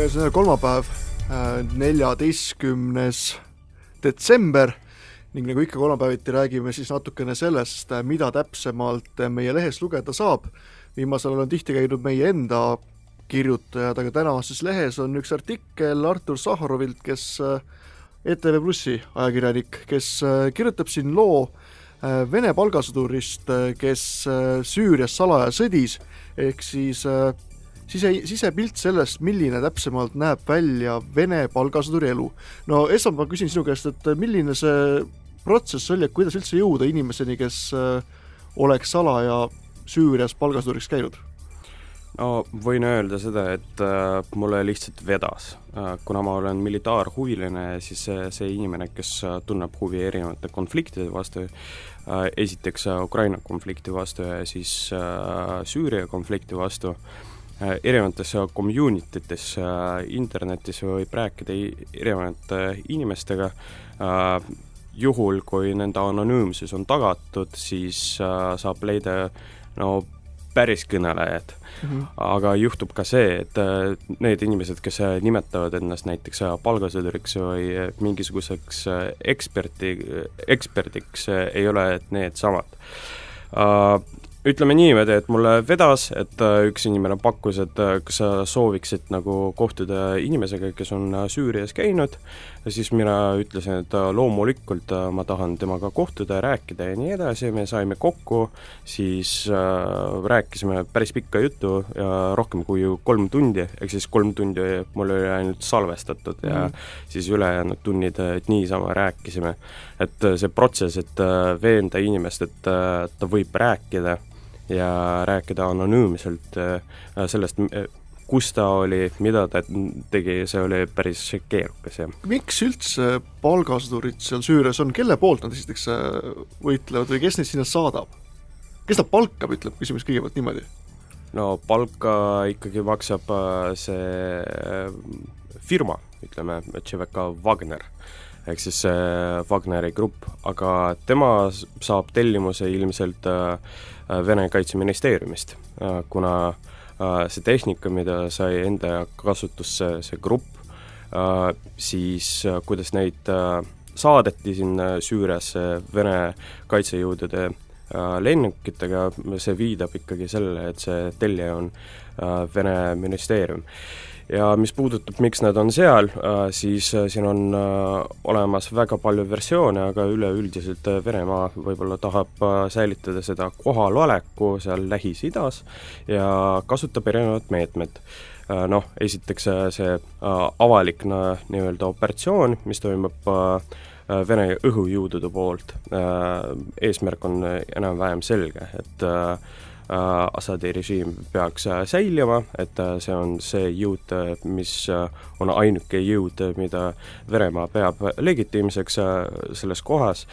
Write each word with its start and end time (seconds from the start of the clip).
käes 0.00 0.14
on 0.16 0.30
kolmapäev, 0.32 0.86
neljateistkümnes 1.76 3.18
detsember 4.00 4.70
ning 5.34 5.44
nagu 5.50 5.60
ikka 5.60 5.76
kolmapäeviti 5.76 6.32
räägime 6.32 6.72
siis 6.72 6.88
natukene 6.88 7.34
sellest, 7.36 7.92
mida 8.08 8.30
täpsemalt 8.32 9.20
meie 9.28 9.52
lehest 9.52 9.82
lugeda 9.84 10.14
saab. 10.16 10.46
viimasel 10.96 11.34
ajal 11.34 11.42
on 11.42 11.48
tihti 11.52 11.76
käinud 11.76 12.00
meie 12.00 12.30
enda 12.32 12.78
kirjutajad, 13.28 13.98
aga 14.00 14.10
tänases 14.10 14.62
lehes 14.62 14.98
on 14.98 15.20
üks 15.20 15.34
artikkel 15.36 16.06
Artur 16.08 16.38
Sahharovilt, 16.38 17.02
kes 17.04 17.36
ETV 18.24 18.56
Plussi 18.62 19.02
ajakirjanik, 19.14 19.82
kes 19.86 20.22
kirjutab 20.54 20.88
siin 20.88 21.12
loo 21.14 21.50
Vene 22.32 22.54
palgasõdurist, 22.56 23.52
kes 23.76 24.02
Süürias 24.64 25.12
salaja 25.12 25.52
sõdis, 25.52 25.98
ehk 26.40 26.62
siis 26.64 27.04
sise, 27.90 28.12
sisepilt 28.28 28.80
sellest, 28.80 29.20
milline 29.24 29.60
täpsemalt 29.64 30.14
näeb 30.18 30.44
välja 30.48 30.98
Vene 31.14 31.46
palgasõduri 31.52 32.12
elu. 32.14 32.28
no 32.70 32.84
esmalt 32.88 33.18
ma 33.18 33.30
küsin 33.30 33.50
sinu 33.50 33.64
käest, 33.66 33.90
et 33.90 34.12
milline 34.18 34.54
see 34.58 35.02
protsess 35.44 35.90
oli, 35.90 36.06
et 36.06 36.14
kuidas 36.14 36.36
üldse 36.36 36.58
jõuda 36.58 36.86
inimeseni, 36.88 37.36
kes 37.40 37.70
oleks 38.60 38.92
salaja 38.92 39.42
Süürias 39.90 40.36
palgasõduriks 40.38 40.88
käinud? 40.90 41.16
no 42.18 42.28
võin 42.64 42.84
öelda 42.84 43.18
seda, 43.22 43.46
et 43.56 43.82
äh, 43.84 44.18
mulle 44.36 44.62
lihtsalt 44.66 45.02
vedas 45.06 45.54
äh,. 45.76 45.94
kuna 46.04 46.22
ma 46.26 46.36
olen 46.40 46.62
militaarhuviline, 46.64 47.64
siis 47.84 48.04
see, 48.08 48.28
see 48.34 48.50
inimene, 48.54 48.90
kes 48.94 49.12
tunneb 49.46 49.76
huvi 49.80 50.02
erinevate 50.08 50.50
konfliktide 50.52 51.10
vastu 51.12 51.46
äh,, 51.46 52.28
esiteks 52.36 52.86
äh, 52.90 53.02
Ukraina 53.04 53.38
konflikti 53.42 53.94
vastu 53.94 54.26
ja 54.26 54.44
siis 54.46 54.90
äh, 54.96 55.60
Süüria 55.64 56.06
konflikti 56.10 56.58
vastu 56.58 56.94
äh,, 56.96 57.29
erinevates 57.60 58.34
community 58.54 59.22
tes 59.28 59.52
äh, 59.58 60.04
internetis 60.16 60.82
võib 60.82 61.12
rääkida 61.12 61.56
erinevate 61.94 62.60
inimestega 62.88 63.50
äh,, 63.50 64.50
juhul, 65.00 65.42
kui 65.46 65.74
nende 65.74 66.00
anonüümsus 66.00 66.72
on 66.76 66.86
tagatud, 66.88 67.52
siis 67.56 68.18
äh, 68.24 68.54
saab 68.60 68.82
leida 68.84 69.28
no 69.76 70.00
päris 70.54 70.84
kõnelejad 70.90 71.52
mm. 71.54 71.88
-hmm. 71.88 72.06
aga 72.16 72.54
juhtub 72.58 72.92
ka 72.94 73.04
see, 73.04 73.40
et 73.42 73.58
äh, 73.58 73.96
need 74.18 74.42
inimesed, 74.42 74.80
kes 74.82 75.00
äh, 75.00 75.18
nimetavad 75.22 75.74
ennast 75.78 76.06
näiteks 76.10 76.42
äh, 76.42 76.56
palgasõduriks 76.62 77.36
või 77.38 77.68
mingisuguseks 78.00 78.84
eksperti, 79.24 79.92
eksperdiks, 80.48 81.28
ei 81.54 81.68
ole 81.68 82.00
needsamad 82.10 82.78
ütleme 84.40 84.72
niimoodi, 84.72 85.12
et 85.20 85.26
mulle 85.28 85.58
vedas, 85.68 86.06
et 86.16 86.40
äh, 86.40 86.62
üks 86.70 86.86
inimene 86.88 87.18
pakkus, 87.20 87.58
et 87.60 87.80
äh, 87.82 87.98
kas 88.04 88.20
sa 88.22 88.28
sooviksid 88.48 89.10
nagu 89.12 89.50
kohtuda 89.56 90.14
inimesega, 90.16 90.70
kes 90.76 90.94
on 90.96 91.10
äh, 91.12 91.26
Süürias 91.28 91.74
käinud, 91.76 92.16
ja 92.64 92.72
siis 92.72 92.88
mina 92.96 93.34
ütlesin, 93.40 93.82
et 93.84 93.96
loomulikult 94.16 94.92
ma 95.12 95.26
tahan 95.28 95.58
temaga 95.60 95.90
kohtuda 95.92 96.38
ja 96.38 96.44
rääkida 96.44 96.88
ja 96.88 96.96
nii 96.96 97.12
edasi, 97.18 97.50
me 97.56 97.66
saime 97.68 97.96
kokku, 98.00 98.50
siis 98.84 99.48
rääkisime 100.28 100.82
päris 100.92 101.14
pikka 101.16 101.40
juttu 101.40 101.78
ja 101.96 102.34
rohkem 102.36 102.66
kui 102.68 102.84
kolm 103.04 103.30
tundi, 103.32 103.64
ehk 103.64 103.92
siis 103.92 104.04
kolm 104.12 104.34
tundi 104.36 104.66
mul 104.92 105.16
oli 105.16 105.32
ainult 105.32 105.64
salvestatud 105.64 106.44
ja 106.44 106.66
mm. 106.66 106.84
siis 107.08 107.32
ülejäänud 107.32 107.80
tunnid, 107.82 108.20
niisama 108.52 108.92
rääkisime. 108.92 109.54
et 110.00 110.28
see 110.36 110.48
protsess, 110.48 111.00
et 111.00 111.24
veenda 111.62 112.00
inimest, 112.00 112.44
et 112.44 112.60
ta 112.64 113.28
võib 113.28 113.56
rääkida 113.56 114.18
ja 114.70 115.24
rääkida 115.26 115.70
anonüümselt 115.70 116.56
äh, 116.56 116.82
sellest, 117.26 117.58
äh, 117.72 117.86
kus 118.30 118.52
ta 118.54 118.66
oli, 118.82 119.08
mida 119.18 119.46
ta 119.50 119.62
tegi, 120.10 120.42
see 120.46 120.62
oli 120.62 120.84
päris 120.94 121.24
keerukas, 121.50 121.98
jah. 121.98 122.12
miks 122.30 122.60
üldse 122.66 123.16
palgasõdurid 123.42 124.20
seal 124.22 124.44
Süürias 124.46 124.80
on, 124.82 124.94
kelle 124.94 125.18
poolt 125.20 125.46
nad 125.46 125.56
esiteks 125.56 125.88
äh, 125.90 126.10
võitlevad 126.62 127.10
või 127.10 127.22
kes 127.24 127.40
neid 127.40 127.50
sinna 127.50 127.66
saadab? 127.68 128.12
kes 128.86 128.98
nad 128.98 129.10
palkab, 129.10 129.52
ütleb 129.54 129.76
küsimus 129.78 130.06
kõigepealt 130.06 130.38
niimoodi. 130.38 130.64
no 131.38 131.52
palka 131.66 132.14
ikkagi 132.54 132.82
maksab 132.86 133.28
see 133.78 134.40
firma, 135.70 135.98
ütleme, 136.26 136.58
ČVK 136.82 137.30
Wagner 137.44 137.84
ehk 138.46 138.60
siis 138.60 138.82
see 138.86 139.44
Wagneri 139.50 139.92
grupp, 139.92 140.24
aga 140.48 140.94
tema 141.06 141.50
saab 141.52 142.12
tellimuse 142.16 142.70
ilmselt 142.70 143.26
äh, 143.28 143.58
Äh, 144.10 144.26
Vene 144.26 144.48
kaitseministeeriumist, 144.48 145.56
äh, 145.82 146.02
kuna 146.08 146.54
see 147.32 147.40
tehnika, 147.40 147.88
mida 147.88 148.26
sai 148.28 148.58
enda 148.60 149.06
kasutusse 149.16 150.02
see 150.04 150.18
grupp, 150.20 150.58
siis 151.80 152.26
kuidas 152.68 152.90
neid 152.92 153.30
saadeti 153.96 154.52
sinna 154.58 154.88
Süüriasse 155.00 155.62
Vene 155.94 156.34
kaitsejõudude 156.68 157.46
lennukitega, 158.20 159.06
see 159.40 159.56
viidab 159.56 159.96
ikkagi 159.96 160.28
sellele, 160.28 160.66
et 160.74 160.84
see 160.84 161.08
tellija 161.22 161.56
on 161.56 161.72
Vene 162.52 162.76
ministeerium 163.00 163.64
ja 164.32 164.50
mis 164.56 164.72
puudutab, 164.72 165.18
miks 165.22 165.42
nad 165.42 165.56
on 165.60 165.72
seal, 165.74 166.10
äh, 166.20 166.40
siis 166.54 166.92
äh, 166.94 167.06
siin 167.10 167.26
on 167.26 167.54
äh, 167.54 168.16
olemas 168.30 168.70
väga 168.74 168.98
palju 168.98 169.26
versioone, 169.30 169.88
aga 169.90 170.06
üleüldiselt 170.10 170.86
Venemaa 171.04 171.50
võib-olla 171.56 171.98
tahab 172.00 172.42
säilitada 172.72 173.22
seda 173.26 173.50
kohaloleku 173.56 174.56
seal 174.62 174.86
Lähis-Idas 174.90 175.62
ja 176.08 176.62
kasutab 176.66 177.08
erinevat 177.10 177.50
meetmed 177.50 178.02
noh, 178.66 178.88
esiteks 178.98 179.44
see 179.70 179.90
avalik 180.58 181.04
nii-öelda 181.06 181.86
operatsioon, 181.86 182.56
mis 182.66 182.82
toimub 182.82 183.28
Vene 184.26 184.56
õhujõudude 184.66 185.28
poolt, 185.30 185.76
eesmärk 186.82 187.26
on 187.28 187.44
enam-vähem 187.46 188.24
selge, 188.26 188.66
et 188.74 189.04
Äh, 189.06 189.38
Assadi 189.90 190.72
režiim 190.72 191.14
peaks 191.32 191.66
äh, 191.66 191.82
säilima, 191.86 192.42
et 192.58 192.78
äh, 192.78 192.98
see 193.02 193.14
on 193.14 193.32
see 193.42 193.72
jõud, 193.74 194.12
mis 194.44 194.72
on 195.40 195.50
ainuke 195.50 195.98
jõud, 195.98 196.42
mida 196.56 196.92
Venemaa 197.30 197.66
peab 197.72 198.04
legitiimseks 198.18 198.98
selles 199.58 199.82
kohas. 199.82 200.26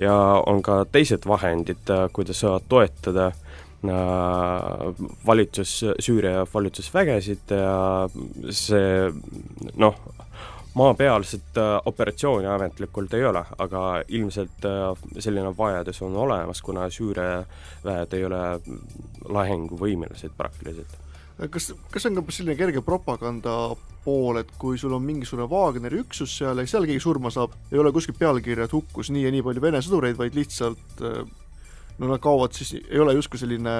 Ja 0.00 0.14
on 0.46 0.62
ka 0.62 0.84
teised 0.92 1.28
vahendid, 1.28 1.92
kuidas 2.12 2.40
toetada 2.68 3.32
valitsus, 5.26 5.84
Süüria 5.98 6.46
valitsusvägesid 6.54 7.50
ja 7.50 8.08
see 8.50 9.10
noh, 9.74 9.98
maapealset 10.74 11.56
äh, 11.56 11.80
operatsiooni 11.86 12.46
ametlikult 12.46 13.14
ei 13.14 13.24
ole, 13.24 13.44
aga 13.58 14.02
ilmselt 14.08 14.64
äh, 14.64 15.06
selline 15.18 15.52
vajadus 15.56 16.02
on 16.02 16.16
olemas, 16.16 16.62
kuna 16.62 16.88
Süüria 16.90 17.44
väed 17.84 18.16
ei 18.16 18.24
ole 18.24 18.42
lahinguvõimelised 19.28 20.36
praktiliselt. 20.36 20.96
kas, 21.50 21.72
kas 21.90 22.06
on 22.06 22.20
ka 22.20 22.24
selline 22.32 22.56
kerge 22.56 22.80
propaganda 22.80 23.74
pool, 24.04 24.40
et 24.40 24.48
kui 24.58 24.78
sul 24.78 24.94
on 24.96 25.04
mingisugune 25.04 25.48
Wagneri 25.50 26.00
üksus 26.02 26.38
seal 26.38 26.58
ja 26.58 26.66
seal 26.66 26.88
keegi 26.88 27.04
surma 27.04 27.30
saab, 27.30 27.54
ei 27.72 27.78
ole 27.78 27.92
kuskil 27.92 28.16
pealkirja, 28.18 28.64
et 28.64 28.72
hukkus 28.72 29.12
nii 29.12 29.26
ja 29.26 29.34
nii 29.34 29.44
palju 29.44 29.62
Vene 29.62 29.84
sõdureid, 29.84 30.18
vaid 30.18 30.34
lihtsalt 30.38 31.04
äh, 31.04 31.22
no 31.98 32.08
nad 32.08 32.22
kaovad 32.22 32.56
siis, 32.56 32.74
ei 32.88 32.98
ole 32.98 33.14
justkui 33.14 33.38
selline 33.38 33.76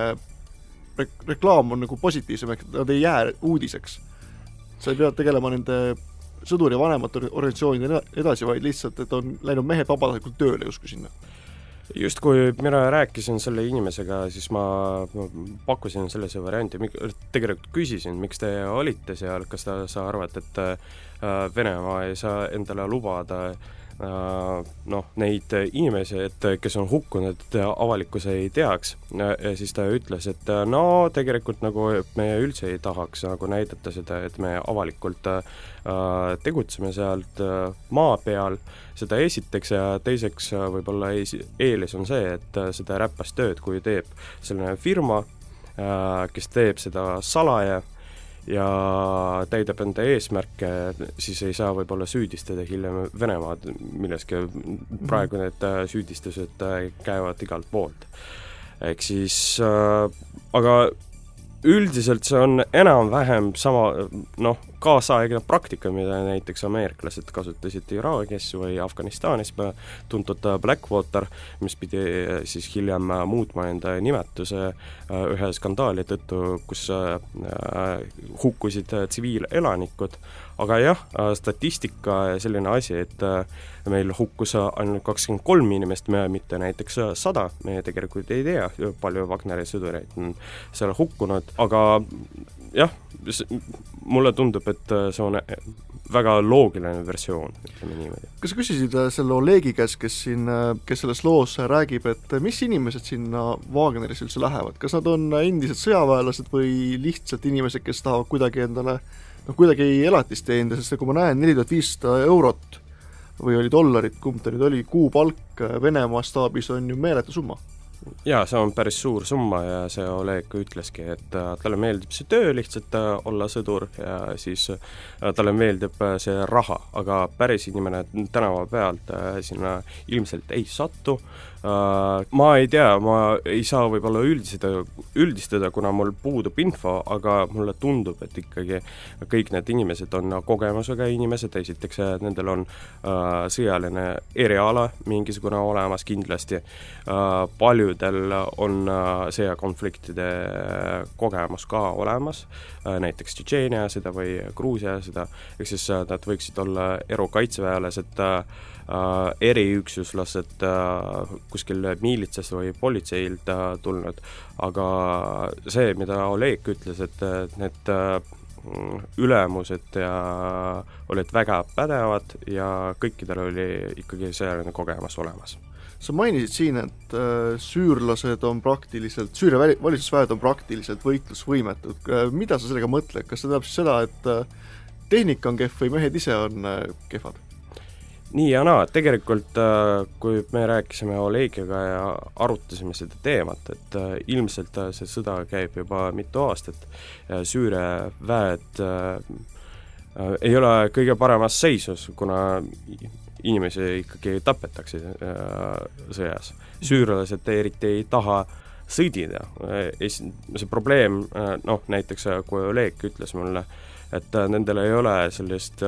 rek-, 0.98 1.26
reklaam 1.26 1.72
on 1.72 1.86
nagu 1.86 1.96
positiivsem, 1.96 2.52
ehk 2.52 2.64
nad 2.72 2.90
ei 2.92 3.00
jää 3.00 3.32
uudiseks. 3.40 4.00
sa 4.78 4.90
ei 4.90 4.96
pea 4.96 5.12
tegelema 5.12 5.50
nende 5.50 5.94
sõduri 6.48 6.78
vanemate 6.78 7.26
organisatsioonidele 7.30 8.02
edasi, 8.22 8.46
vaid 8.48 8.64
lihtsalt, 8.64 9.00
et 9.04 9.12
on 9.12 9.36
läinud 9.42 9.66
mehed 9.66 9.88
vabatahtlikult 9.88 10.38
tööle 10.40 10.68
justkui 10.68 10.94
sinna. 10.94 11.12
Just 11.98 12.22
kui 12.24 12.52
mina 12.62 12.86
rääkisin 12.90 13.40
selle 13.42 13.66
inimesega, 13.68 14.22
siis 14.32 14.46
ma 14.54 14.62
pakkusin 15.66 16.06
sellise 16.10 16.40
varianti, 16.40 16.78
tegelikult 17.34 17.68
küsisin, 17.74 18.16
miks 18.22 18.40
te 18.40 18.52
olite 18.64 19.16
seal, 19.18 19.44
kas 19.50 19.66
ta, 19.66 19.76
sa 19.90 20.06
arvad, 20.08 20.38
et 20.40 20.62
äh, 20.62 20.96
Venemaa 21.54 22.04
ei 22.06 22.16
saa 22.16 22.46
endale 22.54 22.86
lubada 22.88 23.42
Äh, 23.50 23.81
noh, 24.02 25.04
neid 25.20 25.52
inimesi, 25.72 26.16
et 26.26 26.46
kes 26.58 26.76
on 26.80 26.88
hukkunud, 26.90 27.38
et 27.38 27.56
avalikkus 27.62 28.26
ei 28.32 28.48
teaks, 28.50 28.96
ja 29.14 29.52
siis 29.58 29.70
ta 29.76 29.84
ütles, 29.94 30.26
et 30.26 30.50
no 30.66 30.82
tegelikult 31.14 31.62
nagu 31.62 31.86
me 32.18 32.26
üldse 32.42 32.72
ei 32.72 32.80
tahaks 32.82 33.22
nagu 33.28 33.50
näidata 33.50 33.92
seda, 33.94 34.18
et 34.26 34.40
me 34.42 34.56
avalikult 34.58 35.28
äh, 35.30 35.42
tegutseme 36.42 36.92
sealt 36.92 37.40
äh, 37.40 37.74
maa 37.90 38.16
peal, 38.24 38.58
seda 38.98 39.18
esiteks 39.22 39.72
ja 39.74 39.84
teiseks 40.04 40.52
äh, 40.56 40.66
võib-olla 40.72 41.12
eelis 41.12 41.94
on 41.98 42.06
see, 42.08 42.34
et 42.36 42.58
äh, 42.60 42.70
seda 42.76 43.00
räpast 43.02 43.36
tööd, 43.38 43.62
kui 43.64 43.80
teeb 43.84 44.08
selline 44.42 44.76
firma 44.80 45.22
äh,, 45.22 46.28
kes 46.32 46.50
teeb 46.52 46.82
seda 46.82 47.06
salaja 47.24 47.80
ja 48.46 48.66
täidab 49.50 49.80
enda 49.84 50.04
eesmärke, 50.06 50.68
siis 51.18 51.42
ei 51.46 51.54
saa 51.54 51.70
võib-olla 51.76 52.06
süüdistada 52.10 52.64
hiljem 52.66 53.04
Venemaad 53.18 53.68
milleski, 53.92 54.42
praegu 55.06 55.38
need 55.38 55.66
äh, 55.66 55.82
süüdistused 55.90 56.64
äh, 56.66 56.88
käivad 57.06 57.42
igalt 57.42 57.70
poolt. 57.70 58.06
ehk 58.82 59.02
siis 59.02 59.36
äh, 59.62 60.10
aga 60.52 60.76
üldiselt 61.64 62.26
see 62.26 62.38
on 62.42 62.64
enam-vähem 62.74 63.52
sama 63.54 64.08
noh, 64.42 64.58
kaasaegne 64.82 65.40
praktika, 65.46 65.92
mida 65.94 66.18
näiteks 66.26 66.64
ameeriklased 66.66 67.30
kasutasid 67.32 67.92
Iraagis 67.94 68.48
või 68.58 68.78
Afganistanis, 68.82 69.54
tuntud 70.10 70.42
Blackwater, 70.62 71.28
mis 71.60 71.76
pidi 71.78 72.02
siis 72.50 72.68
hiljem 72.74 73.12
muutma 73.30 73.68
enda 73.70 73.94
nimetuse 74.02 74.72
ühe 75.12 75.52
skandaali 75.54 76.04
tõttu, 76.08 76.58
kus 76.66 76.88
hukkusid 78.42 78.90
tsiviilelanikud, 79.08 80.16
aga 80.62 80.78
jah, 80.82 81.04
statistika 81.38 82.18
selline 82.42 82.74
asi, 82.74 82.98
et 83.04 83.22
meil 83.90 84.12
hukkus 84.18 84.54
ainult 84.58 85.04
kakskümmend 85.06 85.42
kolm 85.46 85.72
inimest, 85.74 86.10
mitte 86.30 86.58
näiteks 86.60 87.00
sada, 87.18 87.48
me 87.64 87.80
tegelikult 87.86 88.30
ei 88.34 88.44
tea, 88.46 88.68
palju 89.00 89.26
Wagneri 89.30 89.66
sõdureid 89.68 90.18
on 90.18 90.34
seal 90.74 90.94
hukkunud, 90.98 91.54
aga 91.62 91.80
jah, 92.76 92.92
mulle 94.04 94.32
tundub, 94.36 94.66
et 94.68 94.94
see 95.14 95.24
on 95.24 95.38
väga 96.12 96.34
loogiline 96.44 97.06
versioon, 97.06 97.54
ütleme 97.66 97.96
niimoodi. 97.96 98.28
kas 98.40 98.52
sa 98.52 98.58
küsisid 98.58 98.94
äh, 98.98 99.08
selle 99.14 99.34
Olegi 99.36 99.72
käest, 99.76 99.98
kes 100.02 100.18
siin, 100.26 100.46
äh, 100.50 100.72
kes 100.86 101.04
selles 101.04 101.22
loos 101.24 101.56
räägib, 101.70 102.06
et 102.10 102.36
mis 102.44 102.60
inimesed 102.66 103.06
sinna 103.12 103.44
Wagnerisse 103.74 104.26
üldse 104.26 104.42
lähevad, 104.42 104.78
kas 104.82 104.96
nad 104.98 105.08
on 105.10 105.28
endised 105.40 105.80
sõjaväelased 105.80 106.50
või 106.52 106.98
lihtsalt 107.02 107.46
inimesed, 107.48 107.84
kes 107.86 108.02
tahavad 108.04 108.28
kuidagi 108.32 108.66
endale 108.66 108.98
noh, 109.46 109.56
kuidagi 109.56 109.88
elatist 110.06 110.46
teenida, 110.48 110.78
sest 110.78 110.98
kui 111.00 111.10
ma 111.10 111.20
näen 111.22 111.40
neli 111.42 111.56
tuhat 111.58 111.72
viissada 111.72 112.22
eurot 112.26 112.80
või 113.42 113.56
oli 113.58 113.70
dollarit, 113.72 114.18
kumb 114.22 114.42
ta 114.42 114.52
nüüd 114.52 114.66
oli, 114.68 114.82
kuupalk 114.86 115.62
Venemaa 115.82 116.18
mastaabis 116.18 116.70
on 116.74 116.90
ju 116.90 116.98
meeletu 116.98 117.34
summa 117.34 117.56
jaa, 118.24 118.46
see 118.46 118.58
on 118.58 118.72
päris 118.72 119.00
suur 119.02 119.26
summa 119.26 119.62
ja 119.64 119.80
see 119.92 120.06
Oleg 120.08 120.54
ütleski, 120.58 121.04
et 121.14 121.36
äh, 121.38 121.52
talle 121.62 121.78
meeldib 121.80 122.14
see 122.14 122.26
töö 122.30 122.52
lihtsalt 122.54 122.94
äh, 122.98 123.08
olla 123.28 123.48
sõdur 123.50 123.88
ja 123.98 124.18
siis 124.40 124.68
äh, 124.74 124.80
talle 125.36 125.54
meeldib 125.56 125.98
see 126.22 126.46
raha, 126.48 126.78
aga 126.98 127.22
päris 127.38 127.68
inimene 127.70 128.04
tänava 128.32 128.66
pealt 128.70 129.14
sinna 129.44 129.80
ilmselt 130.08 130.54
ei 130.56 130.64
satu, 130.68 131.18
ma 131.62 132.48
ei 132.58 132.66
tea, 132.66 132.88
ma 132.98 133.36
ei 133.46 133.62
saa 133.62 133.86
võib-olla 133.90 134.24
üldistada, 134.26 134.82
üldistada, 135.14 135.70
kuna 135.70 135.92
mul 135.94 136.10
puudub 136.22 136.58
info, 136.58 136.96
aga 137.06 137.44
mulle 137.52 137.76
tundub, 137.78 138.18
et 138.24 138.34
ikkagi 138.42 138.80
kõik 139.30 139.52
need 139.54 139.70
inimesed 139.70 140.14
on 140.18 140.40
kogemusega 140.46 141.06
inimesed, 141.12 141.54
esiteks 141.62 142.02
nendel 142.24 142.50
on 142.50 142.66
sõjaline 143.52 144.06
eriala 144.34 144.88
mingisugune 145.06 145.60
olemas 145.62 146.02
kindlasti, 146.08 146.58
paljud 147.58 147.82
paljudel 147.82 148.32
on 148.56 148.88
äh, 148.88 149.28
sõjakonfliktide 149.34 150.28
äh, 150.28 151.08
kogemus 151.16 151.66
ka 151.66 151.92
olemas, 151.92 152.46
äh, 152.86 152.98
näiteks 153.02 153.34
Tšetšeenia 153.34 153.88
sõda 153.92 154.12
või 154.14 154.40
Gruusia 154.56 154.98
sõda, 155.04 155.26
ehk 155.58 155.68
siis 155.68 155.88
nad 155.90 156.26
võiksid 156.26 156.58
olla 156.62 156.98
erukaitseväelased, 157.08 158.20
eriüksuslased 159.40 160.64
kuskil 161.52 161.86
miilitsast 162.02 162.54
või 162.56 162.72
politseilt 162.74 163.50
tulnud, 163.82 164.18
aga 164.66 164.86
see, 165.70 165.94
mida 165.98 166.24
Oleg 166.32 166.66
ütles, 166.74 167.00
et 167.04 167.22
need 167.60 167.92
ülemused 169.18 169.98
ja 169.98 170.14
olid 171.10 171.34
väga 171.34 171.62
pädevad 171.74 172.36
ja 172.46 172.68
kõikidel 173.00 173.46
oli 173.48 173.68
ikkagi 174.02 174.32
sõjaline 174.36 174.72
kogemus 174.74 175.18
olemas. 175.18 175.56
Sa 176.02 176.14
mainisid 176.18 176.50
siin, 176.50 176.78
et 176.82 177.14
äh, 177.14 177.52
süürlased 177.62 178.42
on 178.48 178.58
praktiliselt, 178.62 179.36
Süüria 179.38 179.60
väli-, 179.60 179.78
valitsusväed 179.82 180.32
on 180.34 180.40
praktiliselt 180.42 181.04
võitlusvõimetud, 181.06 182.08
äh, 182.10 182.24
mida 182.34 182.58
sa 182.58 182.66
sellega 182.66 182.88
mõtled, 182.90 183.28
kas 183.28 183.38
see 183.38 183.46
tähendab 183.46 183.68
siis 183.68 183.78
seda, 183.78 184.00
et 184.08 184.26
äh, 184.32 184.72
tehnika 185.12 185.52
on 185.52 185.60
kehv 185.60 185.78
või 185.84 185.92
mehed 185.94 186.18
ise 186.18 186.34
on 186.34 186.66
äh, 186.66 186.80
kehvad? 187.12 187.38
Nii 188.32 188.50
ja 188.50 188.64
naa, 188.64 188.86
tegelikult 188.88 189.58
äh, 189.60 190.08
kui 190.20 190.42
me 190.52 190.66
rääkisime 190.66 191.18
Olegiga 191.20 191.80
ja 191.84 192.02
arutasime 192.36 192.94
seda 192.96 193.18
teemat, 193.22 193.72
et 193.72 193.96
äh, 194.00 194.12
ilmselt 194.26 194.78
äh, 194.78 194.92
see 194.96 195.08
sõda 195.10 195.42
käib 195.50 195.76
juba 195.76 196.10
mitu 196.16 196.46
aastat, 196.48 196.86
Süüria 197.48 198.10
väed 198.28 198.82
ei 200.44 200.56
ole 200.56 200.72
kõige 200.92 201.14
paremas 201.16 201.56
seisus, 201.60 202.10
kuna 202.16 202.60
inimesi 203.42 203.98
ikkagi 204.02 204.40
tapetakse 204.44 204.98
äh, 204.98 205.14
sõjas. 206.10 206.52
süürlased 206.82 207.48
eriti 207.48 207.86
ei 207.98 208.04
taha 208.10 208.42
sõdida, 208.92 209.44
see 210.02 210.68
probleem, 210.70 211.22
äh, 211.36 211.54
noh 211.64 211.82
näiteks 211.88 212.26
äh, 212.26 212.42
kui 212.46 212.62
Oleg 212.68 213.02
ütles 213.08 213.34
mulle, 213.38 213.64
et 214.12 214.34
nendel 214.48 214.82
ei 214.82 214.92
ole 214.92 215.16
sellist 215.32 215.82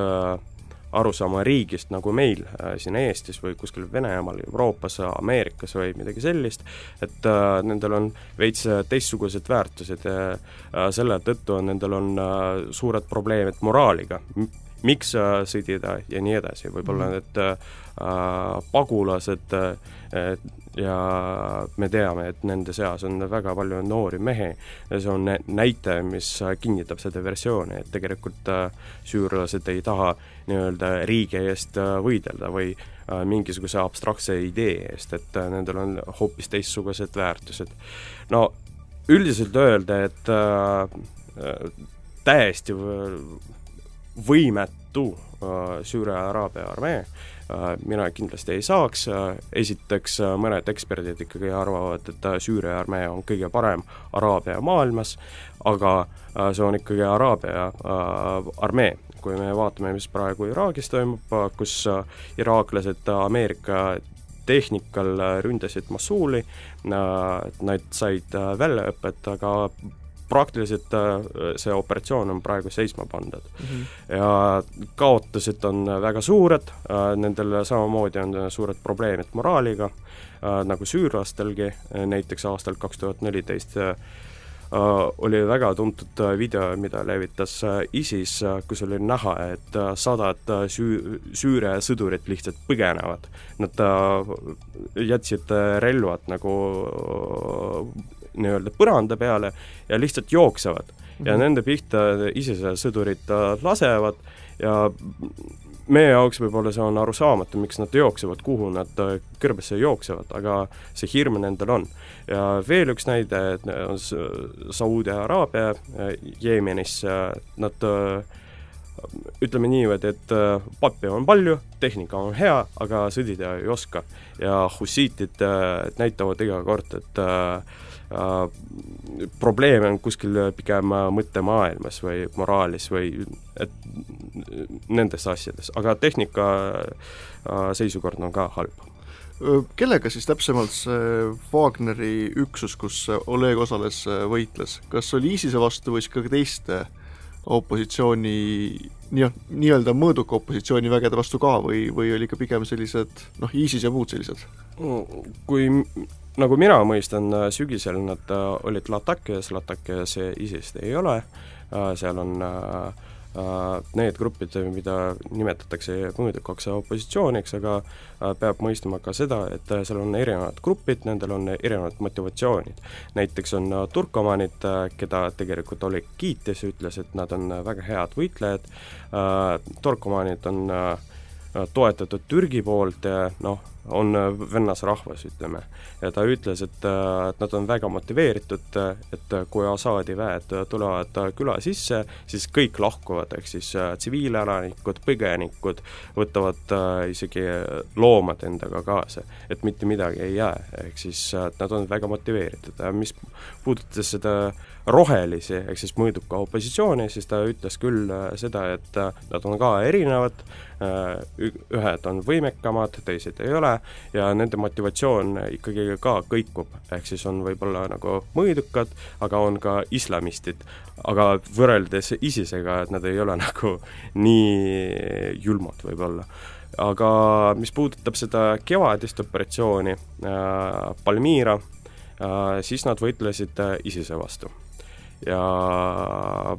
arusaama 0.95 1.45
riigist 1.47 1.91
nagu 1.95 2.13
meil 2.15 2.45
siin 2.81 2.97
Eestis 2.97 3.41
või 3.43 3.57
kuskil 3.59 3.87
Venemaal, 3.93 4.41
Euroopas, 4.47 5.01
Ameerikas 5.11 5.75
või 5.79 5.95
midagi 5.99 6.23
sellist, 6.25 6.65
et 7.03 7.31
nendel 7.67 7.99
on 7.99 8.11
veits 8.39 8.67
teistsugused 8.89 9.49
väärtused 9.49 10.07
ja 10.09 10.91
selle 10.95 11.19
tõttu 11.25 11.59
on 11.59 11.73
nendel 11.73 11.99
on 11.99 12.13
suured 12.75 13.09
probleemid 13.11 13.61
moraaliga 13.61 14.21
miks 14.85 15.15
sõdida 15.51 15.99
ja 16.09 16.21
nii 16.23 16.37
edasi, 16.41 16.69
võib-olla 16.73 17.09
mm. 17.09 17.17
need 17.17 17.41
äh, 17.41 18.69
pagulased 18.73 19.57
äh, 19.57 20.37
ja 20.77 21.67
me 21.77 21.89
teame, 21.89 22.29
et 22.29 22.43
nende 22.47 22.73
seas 22.75 23.05
on 23.07 23.23
väga 23.31 23.55
palju 23.55 23.81
noori 23.87 24.19
mehi 24.19 24.51
ja 24.91 25.01
see 25.01 25.11
on 25.11 25.29
näitaja, 25.47 26.03
mis 26.07 26.31
kinnitab 26.61 27.03
seda 27.03 27.23
versiooni, 27.25 27.81
et 27.81 27.93
tegelikult 27.95 28.51
äh, 28.51 28.67
süürlased 29.07 29.69
ei 29.71 29.83
taha 29.87 30.15
nii-öelda 30.49 30.91
riigi 31.09 31.41
eest 31.41 31.79
äh, 31.81 31.95
võidelda 32.05 32.51
või 32.55 32.73
äh, 32.75 33.23
mingisuguse 33.29 33.79
abstraktse 33.83 34.39
idee 34.49 34.81
eest, 34.93 35.15
et 35.17 35.41
äh, 35.41 35.49
nendel 35.53 35.81
on 35.85 35.97
hoopis 36.21 36.51
teistsugused 36.53 37.17
väärtused. 37.17 37.71
no 38.31 38.47
üldiselt 39.09 39.57
öelda, 39.57 40.05
et 40.05 40.33
äh, 40.33 41.03
äh 41.39 41.91
täiesti 42.25 42.73
võimetu 44.29 45.07
äh, 45.15 45.83
Süüria 45.83 46.29
Araabia 46.29 46.67
armee, 46.73 46.99
äh, 46.99 47.65
mina 47.87 48.11
kindlasti 48.11 48.53
ei 48.53 48.63
saaks, 48.63 49.09
äh, 49.09 49.37
esiteks 49.53 50.21
mõned 50.41 50.69
eksperdid 50.71 51.21
ikkagi 51.27 51.51
arvavad, 51.51 52.09
et 52.09 52.29
Süüria 52.43 52.79
armee 52.81 53.09
on 53.09 53.25
kõige 53.27 53.51
parem 53.51 53.83
Araabia 54.13 54.61
maailmas, 54.61 55.17
aga 55.65 56.07
see 56.53 56.65
on 56.67 56.75
ikkagi 56.79 57.03
Araabia 57.07 57.71
armee, 58.63 58.97
kui 59.23 59.37
me 59.39 59.53
vaatame, 59.57 59.95
mis 59.97 60.09
praegu 60.11 60.51
Iraagis 60.51 60.91
toimub, 60.93 61.31
kus 61.57 61.87
iraaklased 62.39 63.09
Ameerika 63.09 63.97
tehnikal 64.47 65.15
ründasid 65.47 65.89
Mossuuli, 65.89 66.43
nad 66.85 67.87
said 67.95 68.35
väljaõpet, 68.59 69.31
aga 69.33 69.55
praktiliselt 70.29 70.95
äh, 70.95 71.21
see 71.57 71.75
operatsioon 71.75 72.31
on 72.31 72.43
praegu 72.43 72.71
seisma 72.71 73.07
pandud 73.11 73.43
mm. 73.61 73.67
-hmm. 73.67 74.17
ja 74.17 74.63
kaotused 74.97 75.65
on 75.65 75.87
väga 76.03 76.21
suured, 76.21 76.69
äh, 76.91 77.17
nendel 77.17 77.65
samamoodi 77.65 78.19
on 78.19 78.37
suured 78.49 78.77
probleemid 78.83 79.33
moraaliga, 79.33 79.85
äh, 79.85 80.65
nagu 80.65 80.85
süürlastelgi, 80.85 81.73
näiteks 82.07 82.45
aastal 82.45 82.75
kaks 82.79 82.99
tuhat 82.99 83.21
neliteist 83.21 83.77
oli 85.19 85.47
väga 85.47 85.75
tuntud 85.75 86.21
video, 86.39 86.77
mida 86.77 87.07
levitas 87.07 87.61
ISIS, 87.93 88.41
kus 88.67 88.83
oli 88.83 88.99
näha, 88.99 89.35
et 89.53 89.77
sadad 89.95 90.51
süü-, 90.67 91.21
Süüria 91.33 91.77
sõdurid 91.81 92.27
lihtsalt 92.27 92.57
põgenevad. 92.67 93.29
Nad 93.59 93.83
jätsid 94.97 95.53
relvad 95.85 96.27
nagu 96.27 96.55
nii-öelda 98.35 98.73
põranda 98.79 99.17
peale 99.17 99.53
ja 99.89 99.99
lihtsalt 100.01 100.33
jooksevad 100.33 100.89
mm. 100.89 101.05
-hmm. 101.19 101.27
ja 101.27 101.33
mhm. 101.33 101.41
nende 101.41 101.63
pihta 101.63 101.99
isesõdurid 102.35 103.31
lasevad 103.63 104.15
ja 104.63 104.91
meie 105.87 106.11
jaoks 106.11 106.41
võib-olla 106.41 106.73
see 106.73 106.85
on 106.85 106.99
arusaamatu, 106.99 107.61
miks 107.61 107.79
nad 107.81 107.95
jooksevad, 107.95 108.43
kuhu 108.45 108.71
nad 108.73 108.93
kõrbesse 109.43 109.77
jooksevad, 109.81 110.31
aga 110.37 110.65
see 110.97 111.11
hirm 111.13 111.41
nendel 111.43 111.75
on. 111.79 111.87
ja 112.29 112.63
veel 112.69 112.95
üks 112.95 113.07
näide 113.07 113.59
on 113.89 114.01
Saudi 114.73 115.13
Araabia 115.13 115.75
Jeemenis, 116.41 117.03
nad 117.61 117.85
ütleme 119.45 119.69
niimoodi, 119.69 120.15
et 120.15 120.35
pappi 120.81 121.11
on 121.13 121.27
palju, 121.29 121.59
tehnika 121.81 122.17
on 122.17 122.35
hea, 122.39 122.63
aga 122.81 123.07
sõdida 123.13 123.59
ei 123.61 123.69
oska. 123.69 124.03
ja 124.41 124.65
hussiitid 124.81 125.43
näitavad 125.99 126.41
iga 126.41 126.63
kord, 126.65 126.95
et 126.97 127.19
äh, 127.21 127.83
Äh, 128.15 128.49
probleem 129.41 129.85
on 129.89 129.99
kuskil 130.03 130.37
pigem 130.57 130.93
mõttemaailmas 131.15 132.01
või 132.05 132.25
moraalis 132.37 132.89
või 132.93 133.25
et 133.61 133.75
nendes 134.89 135.27
asjades, 135.31 135.71
aga 135.79 135.95
tehnika 135.99 136.49
äh, 136.73 137.71
seisukord 137.79 138.23
on 138.23 138.35
ka 138.35 138.49
halb. 138.57 138.91
kellega 139.77 140.11
siis 140.11 140.27
täpsemalt 140.27 140.71
see 140.71 141.31
Wagneri 141.53 142.31
üksus, 142.39 142.77
kus 142.79 143.09
Oleg 143.27 143.59
osales, 143.59 144.05
võitles, 144.31 144.81
kas 144.89 145.15
oli 145.15 145.35
ISISe 145.35 145.59
vastu 145.59 145.95
või 145.95 146.05
siis 146.05 146.15
ka 146.15 146.23
teiste 146.31 146.85
opositsiooni 147.45 148.37
nii, 149.15 149.31
nii-öelda 149.51 149.95
mõõduka 149.95 150.39
opositsioonivägede 150.39 151.19
vastu 151.19 151.39
ka 151.43 151.59
või, 151.65 151.89
või 151.95 152.15
oli 152.15 152.29
ikka 152.29 152.39
pigem 152.41 152.65
sellised 152.69 153.27
noh, 153.43 153.51
ISIS 153.53 153.85
ja 153.85 153.93
muud 153.95 154.15
sellised? 154.15 154.47
kui 155.47 155.69
nagu 156.41 156.57
mina 156.61 156.81
mõistan, 156.85 157.31
sügisel 157.55 158.01
nad 158.05 158.31
olid 158.63 158.89
Latakias, 158.89 159.51
Latakias 159.55 160.17
ISIS-t 160.19 160.83
ei 160.83 160.97
ole, 160.97 161.21
seal 161.99 162.19
on 162.19 162.43
äh, 162.43 163.05
Äh, 163.39 163.83
need 163.99 164.15
grupid, 164.15 164.55
mida 164.71 165.17
nimetatakse 165.35 166.13
mõõdukaks 166.15 166.69
opositsiooniks, 166.71 167.57
aga 167.59 167.73
äh, 167.81 168.29
peab 168.39 168.61
mõistma 168.63 169.01
ka 169.03 169.11
seda, 169.11 169.41
et 169.57 169.73
äh, 169.75 169.83
seal 169.83 169.99
on 170.05 170.15
erinevad 170.15 170.61
grupid, 170.63 171.03
nendel 171.09 171.35
on 171.35 171.51
erinevad 171.57 171.99
motivatsioonid. 171.99 172.79
näiteks 173.19 173.57
on 173.59 173.67
turkomanid, 173.91 174.69
keda 174.97 175.25
tegelikult 175.35 175.83
Oleg 175.91 176.15
kiitis, 176.19 176.63
ütles, 176.71 177.01
et 177.03 177.19
nad 177.19 177.35
on 177.35 177.51
väga 177.67 177.83
head 177.83 178.15
võitlejad, 178.15 178.71
turkomanid 179.83 180.47
on 180.47 180.71
toetatud 181.75 182.31
Türgi 182.31 182.63
poolt 182.63 183.11
ja 183.11 183.33
noh, 183.43 183.74
on 183.89 184.17
äh, 184.17 184.53
vennasrahvas, 184.53 185.25
ütleme. 185.25 185.63
ja 186.03 186.11
ta 186.13 186.25
ütles, 186.25 186.63
et, 186.63 186.85
äh, 186.85 187.29
et 187.29 187.41
nad 187.41 187.55
on 187.55 187.67
väga 187.69 187.89
motiveeritud, 187.89 188.79
et 189.13 189.37
kui 189.51 189.67
Assaadi 189.69 190.17
väed 190.17 190.53
tulevad 190.71 191.21
küla 191.37 191.59
sisse, 191.65 192.05
siis 192.27 192.49
kõik 192.49 192.81
lahkuvad, 192.81 193.37
ehk 193.39 193.49
siis 193.49 193.75
äh, 193.77 193.93
tsiviilelanikud, 194.01 195.01
põgenikud 195.05 195.83
võtavad 196.17 196.77
isegi 197.11 197.45
loomad 197.97 198.45
endaga 198.47 198.83
kaasa, 198.83 199.25
et 199.51 199.63
mitte 199.63 199.87
midagi 199.87 200.23
ei 200.25 200.37
jää, 200.39 200.55
ehk 200.87 200.99
siis 200.99 201.27
nad 201.35 201.73
on 201.73 201.89
väga 201.91 202.09
motiveeritud, 202.09 202.81
mis 202.97 203.15
puudutas 203.65 204.15
seda 204.17 204.53
rohelisi, 204.87 205.57
ehk 205.63 205.81
siis 205.81 205.95
mõõduka 205.97 206.41
opositsiooni, 206.45 207.09
siis 207.13 207.29
ta 207.29 207.43
ütles 207.49 207.79
küll 207.81 208.13
seda, 208.41 208.67
et 208.77 208.99
nad 209.31 209.49
on 209.49 209.59
ka 209.61 209.79
erinevad, 209.87 210.45
ühed 211.41 212.09
on 212.11 212.21
võimekamad, 212.27 212.99
teised 213.07 213.41
ei 213.41 213.55
ole, 213.57 213.74
ja 214.13 214.31
nende 214.35 214.59
motivatsioon 214.61 215.39
ikkagi 215.57 215.99
ka 216.01 216.19
kõikub, 216.31 216.73
ehk 216.93 217.07
siis 217.09 217.25
on 217.31 217.43
võib-olla 217.47 217.87
nagu 217.93 218.23
mõõdukad, 218.37 218.91
aga 219.25 219.43
on 219.43 219.61
ka 219.61 219.83
islamistid. 219.91 220.65
aga 221.05 221.39
võrreldes 221.57 222.15
ISISega, 222.21 222.83
et 222.83 222.91
nad 222.91 223.05
ei 223.05 223.21
ole 223.21 223.37
nagu 223.45 223.79
nii 224.15 225.39
julmad 225.43 225.83
võib-olla. 225.85 226.25
Aga 226.79 227.55
mis 227.59 227.71
puudutab 227.71 228.17
seda 228.19 228.57
kevadist 228.65 229.21
operatsiooni 229.21 229.95
äh,, 229.95 230.91
Palmira 231.05 231.55
äh,, 231.55 232.63
siis 232.63 232.85
nad 232.87 232.99
võitlesid 232.99 233.61
äh, 233.63 233.77
ISISe 233.85 234.19
vastu 234.19 234.51
ja 235.27 236.57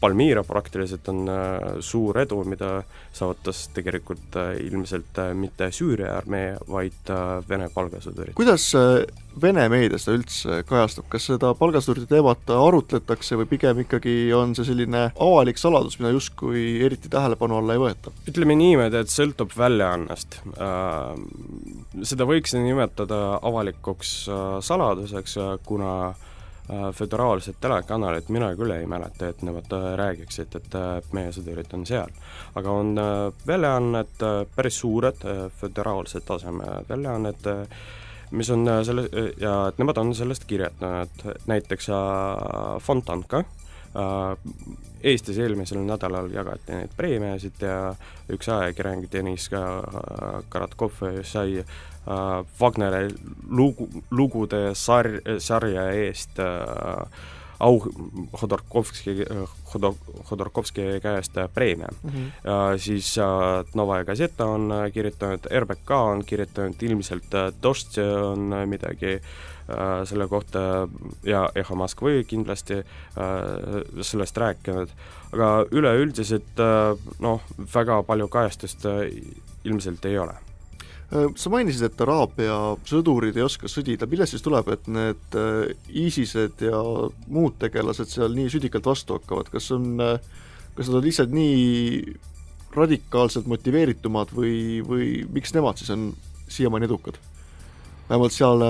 Palmira 0.00 0.42
praktiliselt 0.44 1.08
on 1.12 1.28
äh, 1.28 1.80
suur 1.84 2.16
edu, 2.22 2.40
mida 2.48 2.80
saavutas 3.12 3.66
tegelikult 3.76 4.36
äh, 4.40 4.54
ilmselt 4.64 5.18
äh, 5.20 5.34
mitte 5.36 5.68
Süüria 5.74 6.14
armee, 6.16 6.54
vaid 6.68 7.10
Vene 7.48 7.68
palgasõdurid. 7.74 8.32
kuidas 8.38 8.64
Vene 9.40 9.66
meedia 9.70 9.98
seda 10.00 10.16
üldse 10.16 10.62
kajastab, 10.68 11.06
kas 11.12 11.28
seda 11.28 11.52
palgasõdurite 11.58 12.08
teemat 12.14 12.48
arutletakse 12.54 13.36
või 13.38 13.50
pigem 13.50 13.82
ikkagi 13.84 14.14
on 14.36 14.56
see 14.56 14.66
selline 14.70 15.04
avalik 15.12 15.60
saladus, 15.60 15.98
mida 16.00 16.14
justkui 16.16 16.80
eriti 16.86 17.12
tähelepanu 17.12 17.60
alla 17.60 17.76
ei 17.76 17.84
võeta? 17.84 18.14
ütleme 18.30 18.56
niimoodi, 18.58 19.04
et 19.04 19.12
sõltub 19.12 19.52
väljaannest. 19.56 20.40
Seda 22.10 22.26
võiks 22.26 22.56
nimetada 22.56 23.20
avalikuks 23.46 24.16
saladuseks, 24.66 25.36
kuna 25.68 25.92
Äh, 26.72 26.92
föderaalsed 26.92 27.54
telekanalid, 27.60 28.28
mina 28.30 28.52
küll 28.54 28.70
ei 28.70 28.84
mäleta, 28.86 29.32
et 29.32 29.40
nemad 29.42 29.72
äh, 29.74 29.86
räägiksid, 29.98 30.52
et 30.54 30.74
äh, 30.78 31.00
meie 31.16 31.32
sõdurid 31.34 31.72
on 31.74 31.82
seal. 31.88 32.12
aga 32.54 32.74
on 32.82 32.92
väljaanned, 33.46 34.22
päris 34.54 34.78
suured 34.78 35.24
föderaalse 35.60 36.20
taseme 36.26 36.82
väljaanned, 36.88 37.48
mis 38.30 38.50
on 38.54 38.70
selle, 38.86 39.06
ja 39.40 39.54
et 39.70 39.78
nemad 39.82 39.98
on 40.02 40.14
sellest 40.14 40.46
kirjutanud, 40.50 41.24
näiteks 41.50 41.90
Fontanka, 42.86 43.44
Eestis 45.02 45.38
eelmisel 45.40 45.80
nädalal 45.82 46.28
jagati 46.30 46.76
neid 46.76 46.92
preemiasid 46.96 47.62
ja 47.64 47.94
üks 48.30 48.50
ajakirjanik 48.52 49.08
Deniss 49.12 49.48
Karatkov 49.50 51.00
sai 51.26 51.62
äh, 51.62 51.72
Wagneri 52.60 53.08
lugu, 53.48 53.88
lugude 54.10 54.74
sar-, 54.76 55.20
sarja 55.40 55.88
eest 55.96 56.38
äh, 56.38 57.26
au 57.60 57.80
Hodorkovski, 58.42 59.24
Hodor-, 59.72 59.98
Hodorkovski 60.30 61.00
käest 61.02 61.36
preemia 61.54 61.88
mm. 62.02 62.10
-hmm. 62.10 62.30
ja 62.44 62.78
siis 62.78 63.18
äh, 63.18 63.24
Novaja 63.74 64.04
Gazeta 64.04 64.46
on 64.46 64.72
kirjutanud, 64.92 65.40
RBK 65.60 65.90
on 65.90 66.24
kirjutanud, 66.24 66.82
ilmselt 66.82 67.34
äh, 67.34 67.52
Dost 67.62 67.98
on 67.98 68.54
midagi 68.66 69.14
äh, 69.14 69.20
selle 70.08 70.26
kohta 70.28 70.88
ja 71.26 71.46
Eho 71.54 71.76
Moskvõi 71.78 72.24
kindlasti 72.28 72.80
äh, 72.80 74.04
sellest 74.06 74.38
rääkinud, 74.40 74.92
aga 75.34 75.50
üleüldiselt 75.70 76.60
äh, 76.60 77.10
noh, 77.22 77.42
väga 77.74 78.02
palju 78.08 78.28
kajastust 78.32 78.86
äh, 78.90 79.08
ilmselt 79.64 80.04
ei 80.08 80.18
ole. 80.18 80.36
Äh, 81.10 81.26
sa 81.34 81.50
mainisid, 81.50 81.82
et 81.88 82.02
Araabia 82.04 82.56
sõdurid 82.86 83.34
ei 83.34 83.42
oska 83.42 83.66
sõdida, 83.70 84.06
millest 84.10 84.36
siis 84.36 84.44
tuleb, 84.46 84.68
et 84.70 84.86
need 84.90 85.38
äh, 85.38 85.72
ISISed 86.04 86.62
ja 86.62 86.82
muud 87.26 87.56
tegelased 87.58 88.12
seal 88.12 88.36
nii 88.36 88.52
südikalt 88.52 88.86
vastu 88.86 89.18
hakkavad, 89.18 89.50
kas 89.50 89.66
on, 89.74 89.96
äh, 90.04 90.20
kas 90.76 90.86
nad 90.90 91.00
on 91.00 91.08
lihtsalt 91.08 91.34
nii 91.34 92.14
radikaalselt 92.76 93.50
motiveeritumad 93.50 94.30
või, 94.36 94.54
või 94.86 95.10
miks 95.34 95.50
nemad 95.56 95.82
siis 95.82 95.90
on 95.90 96.12
siiamaani 96.46 96.86
edukad? 96.86 97.18
vähemalt 98.10 98.34
seal 98.34 98.62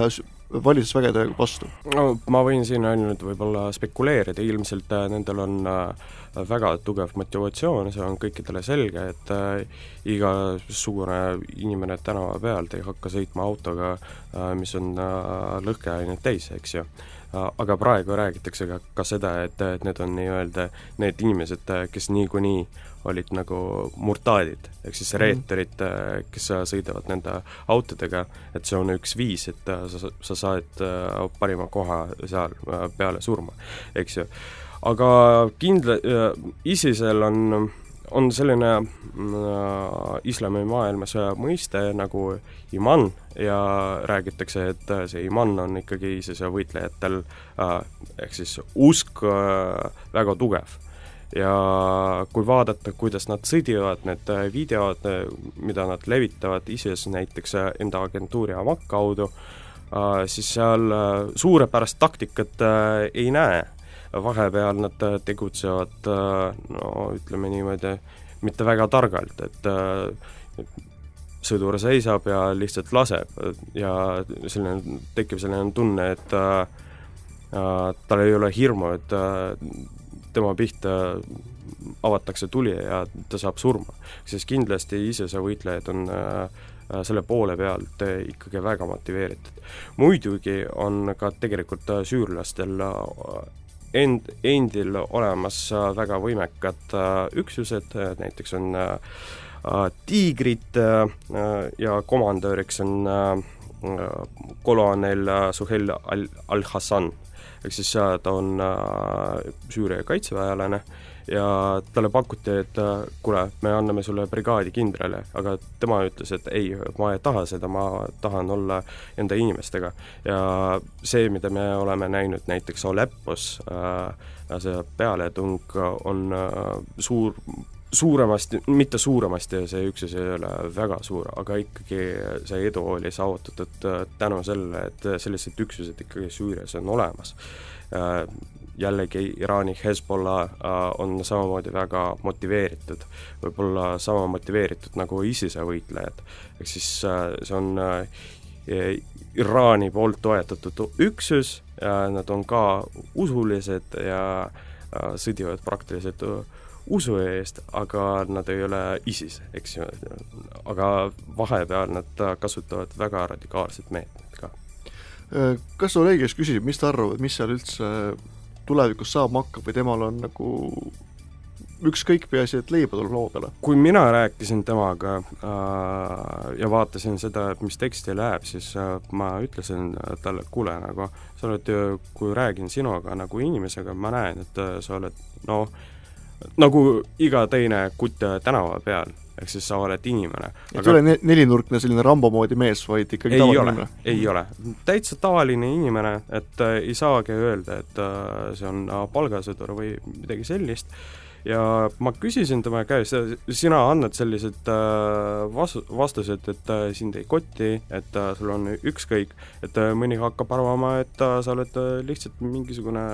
valitsusvägede 0.51 1.27
vastu? 1.39 1.69
no 1.95 2.07
ma 2.33 2.43
võin 2.47 2.65
siin 2.67 2.87
ainult 2.89 3.23
võib-olla 3.27 3.69
spekuleerida, 3.75 4.43
ilmselt 4.43 4.91
nendel 5.13 5.45
on 5.45 5.61
äh, 5.71 6.09
väga 6.49 6.75
tugev 6.85 7.15
motivatsioon, 7.19 7.93
see 7.95 8.03
on 8.07 8.19
kõikidele 8.21 8.63
selge, 8.67 9.07
et 9.15 9.33
äh, 9.35 9.87
igasugune 10.11 11.21
inimene 11.57 11.99
tänava 12.03 12.39
pealt 12.43 12.75
ei 12.75 12.85
hakka 12.87 13.13
sõitma 13.13 13.47
autoga 13.47 13.95
äh,, 13.95 14.53
mis 14.59 14.75
on 14.79 14.93
äh, 14.99 15.57
lõhkeainet 15.67 16.23
täis, 16.25 16.51
eks 16.57 16.79
ju 16.79 16.85
äh,. 16.85 17.09
Aga 17.33 17.77
praegu 17.77 18.17
räägitakse 18.17 18.67
ka, 18.67 18.79
ka 18.95 19.05
seda, 19.05 19.35
et, 19.47 19.61
et 19.63 19.85
need 19.87 20.01
on 20.01 20.15
nii-öelda 20.17 20.69
need 20.99 21.21
inimesed, 21.23 21.67
äh, 21.71 21.89
kes 21.93 22.11
niikuinii 22.11 22.65
olid 23.11 23.31
nagu 23.33 23.59
murtaadid, 23.97 24.67
ehk 24.85 24.97
siis 24.97 25.15
mhm. 25.15 25.21
reeturid, 25.23 25.77
äh, 25.87 26.25
kes 26.33 26.51
sõidavad 26.73 27.09
nende 27.09 27.41
autodega, 27.69 28.25
et 28.55 28.67
see 28.67 28.79
on 28.79 28.95
üks 28.97 29.17
viis, 29.17 29.49
et 29.53 29.71
sa, 29.95 30.11
sa 30.21 30.39
saad 30.47 30.83
parima 31.39 31.71
koha 31.73 32.03
seal 32.25 32.57
peale 32.99 33.23
surma, 33.25 33.55
eks 33.95 34.21
ju 34.21 34.27
aga 34.83 35.51
kindla-, 35.61 36.01
äh, 36.05 36.53
ISISel 36.65 37.23
on, 37.23 37.71
on 38.11 38.33
selline 38.33 38.71
äh, 38.77 38.85
islamimaailmas 40.25 41.15
mõiste 41.39 41.83
nagu 41.97 42.25
iman 42.73 43.09
ja 43.39 43.61
räägitakse, 44.09 44.67
et 44.75 44.93
see 45.11 45.25
iman 45.29 45.59
on 45.67 45.81
ikkagi 45.81 46.17
ISISe 46.19 46.51
võitlejatel 46.51 47.21
äh, 47.23 47.75
ehk 48.19 48.37
siis 48.37 48.59
usk 48.75 49.25
äh, 49.25 50.07
väga 50.15 50.37
tugev. 50.39 50.79
Ja 51.37 51.55
kui 52.35 52.43
vaadata, 52.43 52.91
kuidas 52.99 53.29
nad 53.31 53.45
sõdivad, 53.47 54.03
need 54.03 54.31
videod, 54.51 55.05
mida 55.63 55.85
nad 55.87 56.03
levitavad 56.11 56.67
ISIS 56.67 57.07
näiteks 57.07 57.55
enda 57.79 58.01
agentuuri 58.03 58.57
Amak 58.59 58.83
kaudu, 58.91 59.29
siis 60.27 60.49
seal 60.57 60.91
suurepärast 61.39 62.01
taktikat 62.03 62.67
ei 63.15 63.31
näe 63.31 63.63
vahepeal 64.13 64.77
nad 64.81 65.03
äh, 65.03 65.21
tegutsevad 65.25 66.07
äh, 66.07 66.55
no 66.69 67.11
ütleme 67.15 67.51
niimoodi, 67.51 67.95
mitte 68.43 68.65
väga 68.65 68.89
targalt, 68.89 69.41
et 69.45 69.67
äh, 69.71 70.65
sõdur 71.43 71.79
seisab 71.81 72.27
ja 72.29 72.51
lihtsalt 72.55 72.93
laseb 72.93 73.31
ja 73.75 73.93
selline, 74.47 74.99
tekib 75.15 75.41
selline 75.41 75.73
tunne, 75.73 76.11
et 76.13 76.35
tal 77.51 78.21
ei 78.21 78.35
ole 78.37 78.51
hirmu, 78.53 78.91
et 78.93 79.15
tema 80.37 80.53
pihta 80.55 80.93
avatakse 82.05 82.51
tuli 82.53 82.75
ja 82.77 83.07
ta 83.33 83.41
saab 83.41 83.57
surma. 83.59 83.97
sest 84.29 84.45
kindlasti 84.47 85.01
ISISe 85.09 85.41
võitlejad 85.41 85.89
on 85.89 86.05
selle 87.09 87.23
poole 87.23 87.57
pealt 87.57 88.05
ikkagi 88.05 88.63
väga 88.63 88.87
motiveeritud. 88.87 89.65
muidugi 89.97 90.61
on 90.77 91.15
ka 91.17 91.33
tegelikult 91.41 91.89
süürlastel 92.05 92.77
end, 93.95 94.29
endil 94.45 94.97
olemas 95.03 95.63
äh, 95.73 95.91
väga 95.97 96.19
võimekad 96.23 96.95
äh, 96.95 97.23
üksused, 97.43 97.95
äh, 97.97 98.15
näiteks 98.21 98.55
on 98.59 98.75
tiigrid 100.09 100.79
ja 101.77 101.97
komandöriks 102.09 102.79
on 102.81 103.43
kolonel 104.65 105.29
Suhel 105.53 105.93
al-, 105.93 106.31
al-Hassan, 106.49 107.11
ehk 107.65 107.73
siis 107.75 107.93
ta 108.23 108.33
on 108.33 108.61
Süüria 109.69 110.05
kaitseväelane 110.05 110.81
ja 111.31 111.83
talle 111.93 112.09
pakuti, 112.11 112.51
et 112.51 112.79
kuule, 113.23 113.51
me 113.63 113.73
anname 113.73 114.03
sulle 114.03 114.27
brigaadi 114.27 114.71
kindrali, 114.71 115.21
aga 115.35 115.57
tema 115.81 116.01
ütles, 116.09 116.33
et 116.35 116.49
ei, 116.51 116.73
ma 116.99 117.13
ei 117.13 117.21
taha 117.23 117.45
seda, 117.47 117.69
ma 117.69 118.07
tahan 118.21 118.51
olla 118.51 118.83
enda 119.19 119.39
inimestega. 119.39 119.93
ja 120.25 120.41
see, 121.03 121.29
mida 121.29 121.51
me 121.51 121.77
oleme 121.77 122.09
näinud 122.09 122.47
näiteks 122.47 122.85
Aleppos 122.85 123.61
äh,, 123.71 124.59
see 124.59 124.83
pealetung 124.97 125.61
on 126.05 126.33
äh, 126.33 126.83
suur 126.99 127.35
suuremasti, 127.93 128.63
mitte 128.67 128.99
suuremasti, 128.99 129.65
see 129.69 129.89
üksus 129.89 130.15
ei 130.15 130.33
ole 130.37 130.51
väga 130.77 131.01
suur, 131.03 131.27
aga 131.37 131.57
ikkagi 131.59 131.99
see 132.47 132.63
edu 132.69 132.85
oli 132.95 133.11
saavutatud 133.11 133.87
äh, 133.91 134.05
tänu 134.19 134.43
sellele, 134.47 134.87
et 134.91 135.09
sellised 135.23 135.59
üksused 135.59 136.01
ikkagi 136.07 136.31
Süürias 136.31 136.75
on 136.79 136.89
olemas. 136.89 137.35
Äh, 137.95 138.23
jällegi 138.81 139.35
Iraani 139.37 139.75
Hezbollah 139.85 140.51
on 140.99 141.19
samamoodi 141.25 141.73
väga 141.73 142.17
motiveeritud, 142.23 143.03
võib-olla 143.43 143.99
sama 143.99 144.25
motiveeritud 144.33 144.97
nagu 144.97 145.21
ISISe 145.23 145.61
võitlejad. 145.69 146.23
ehk 146.61 146.71
siis 146.71 146.87
see 147.03 147.57
on 147.59 147.77
Iraani 149.37 149.91
poolt 149.91 150.23
toetatud 150.23 150.81
üksus, 150.99 151.61
nad 152.17 152.31
on 152.31 152.45
ka 152.45 152.83
usulised 153.15 154.01
ja 154.07 154.23
sõdivad 155.21 155.61
praktiliselt 155.65 156.25
usu 156.91 157.17
eest, 157.23 157.61
aga 157.73 158.25
nad 158.29 158.49
ei 158.51 158.65
ole 158.67 158.81
ISIS, 159.07 159.41
eks 159.55 159.77
ju. 159.77 159.87
aga 160.65 161.11
vahepeal 161.39 161.95
nad 161.95 162.25
kasutavad 162.41 162.97
väga 162.99 163.27
radikaalseid 163.35 163.93
meetmeid 163.95 164.41
ka. 164.41 164.51
kas 165.79 165.97
Oleg 165.97 166.27
küsib, 166.37 166.65
mis 166.67 166.79
ta 166.79 166.91
arvab, 166.91 167.21
mis 167.23 167.39
seal 167.39 167.55
üldse 167.55 167.91
tulevikus 168.67 169.15
saama 169.15 169.45
hakkab 169.45 169.67
või 169.67 169.77
temal 169.77 170.09
on 170.09 170.19
nagu 170.25 170.51
ükskõik, 171.81 172.27
peaasi, 172.31 172.61
et 172.61 172.71
leiba 172.75 172.97
tuleb 172.97 173.13
loo 173.13 173.29
peale. 173.33 173.51
kui 173.61 173.77
mina 173.77 174.03
rääkisin 174.13 174.65
temaga 174.65 175.17
äh, 175.17 176.59
ja 176.59 176.71
vaatasin 176.71 177.19
seda, 177.19 177.51
et 177.51 177.63
mis 177.65 177.79
teksti 177.81 178.17
läheb, 178.17 178.45
siis 178.45 178.75
äh, 178.77 178.99
ma 179.13 179.33
ütlesin 179.41 179.95
talle, 180.23 180.45
et 180.45 180.53
kuule, 180.53 180.77
nagu 180.81 181.09
sa 181.41 181.49
oled 181.49 181.69
ju, 181.69 182.01
kui 182.15 182.35
räägin 182.37 182.71
sinuga 182.71 183.15
nagu 183.17 183.41
inimesega, 183.41 183.95
ma 183.95 184.13
näen, 184.15 184.45
et 184.45 184.61
äh, 184.61 184.77
sa 184.85 184.99
oled 184.99 185.17
noh, 185.49 185.73
nagu 186.61 187.03
iga 187.19 187.47
teine 187.51 187.91
kutt 187.99 188.23
tänava 188.45 188.81
peal, 188.85 189.13
ehk 189.41 189.49
siis 189.49 189.67
sa 189.69 189.79
oled 189.81 190.07
inimene. 190.07 190.51
et 190.75 190.81
ei 190.81 190.93
ole 190.93 191.03
ne-, 191.03 191.19
nelinurkne 191.23 191.81
selline 191.81 192.03
Rambo 192.05 192.31
moodi 192.31 192.59
mees, 192.61 192.83
vaid 192.89 193.13
ikkagi 193.17 193.39
ei 193.39 193.43
tavaline 193.43 193.73
inimene? 193.73 193.89
ei 194.05 194.27
ole, 194.29 194.45
täitsa 194.85 195.17
tavaline 195.21 195.73
inimene, 195.75 196.15
et 196.29 196.65
äh, 196.65 196.77
ei 196.83 196.95
saagi 196.95 197.37
öelda, 197.37 197.81
et 197.85 198.03
äh, 198.03 198.53
see 198.59 198.69
on 198.69 198.85
äh, 198.89 199.07
palgasõdur 199.13 199.75
või 199.79 199.95
midagi 200.13 200.47
sellist, 200.49 200.93
ja 201.45 201.61
ma 202.03 202.13
küsisin 202.17 202.63
tema 202.65 202.83
käest, 202.89 203.17
sina 203.57 203.81
annad 203.91 204.17
sellised 204.17 204.69
äh, 204.69 205.47
vas-, 205.55 205.79
vastused, 205.89 206.49
et 206.53 206.73
äh, 206.73 206.87
sind 206.97 207.17
ei 207.17 207.27
koti, 207.29 207.73
et 207.91 208.17
äh, 208.19 208.31
sul 208.39 208.53
on 208.55 208.69
ükskõik, 208.77 209.35
et 209.65 209.81
mõni 209.97 210.19
hakkab 210.21 210.53
arvama, 210.57 210.97
et 211.05 211.21
sa 211.21 211.55
oled 211.55 211.77
lihtsalt 212.07 212.41
mingisugune 212.45 213.05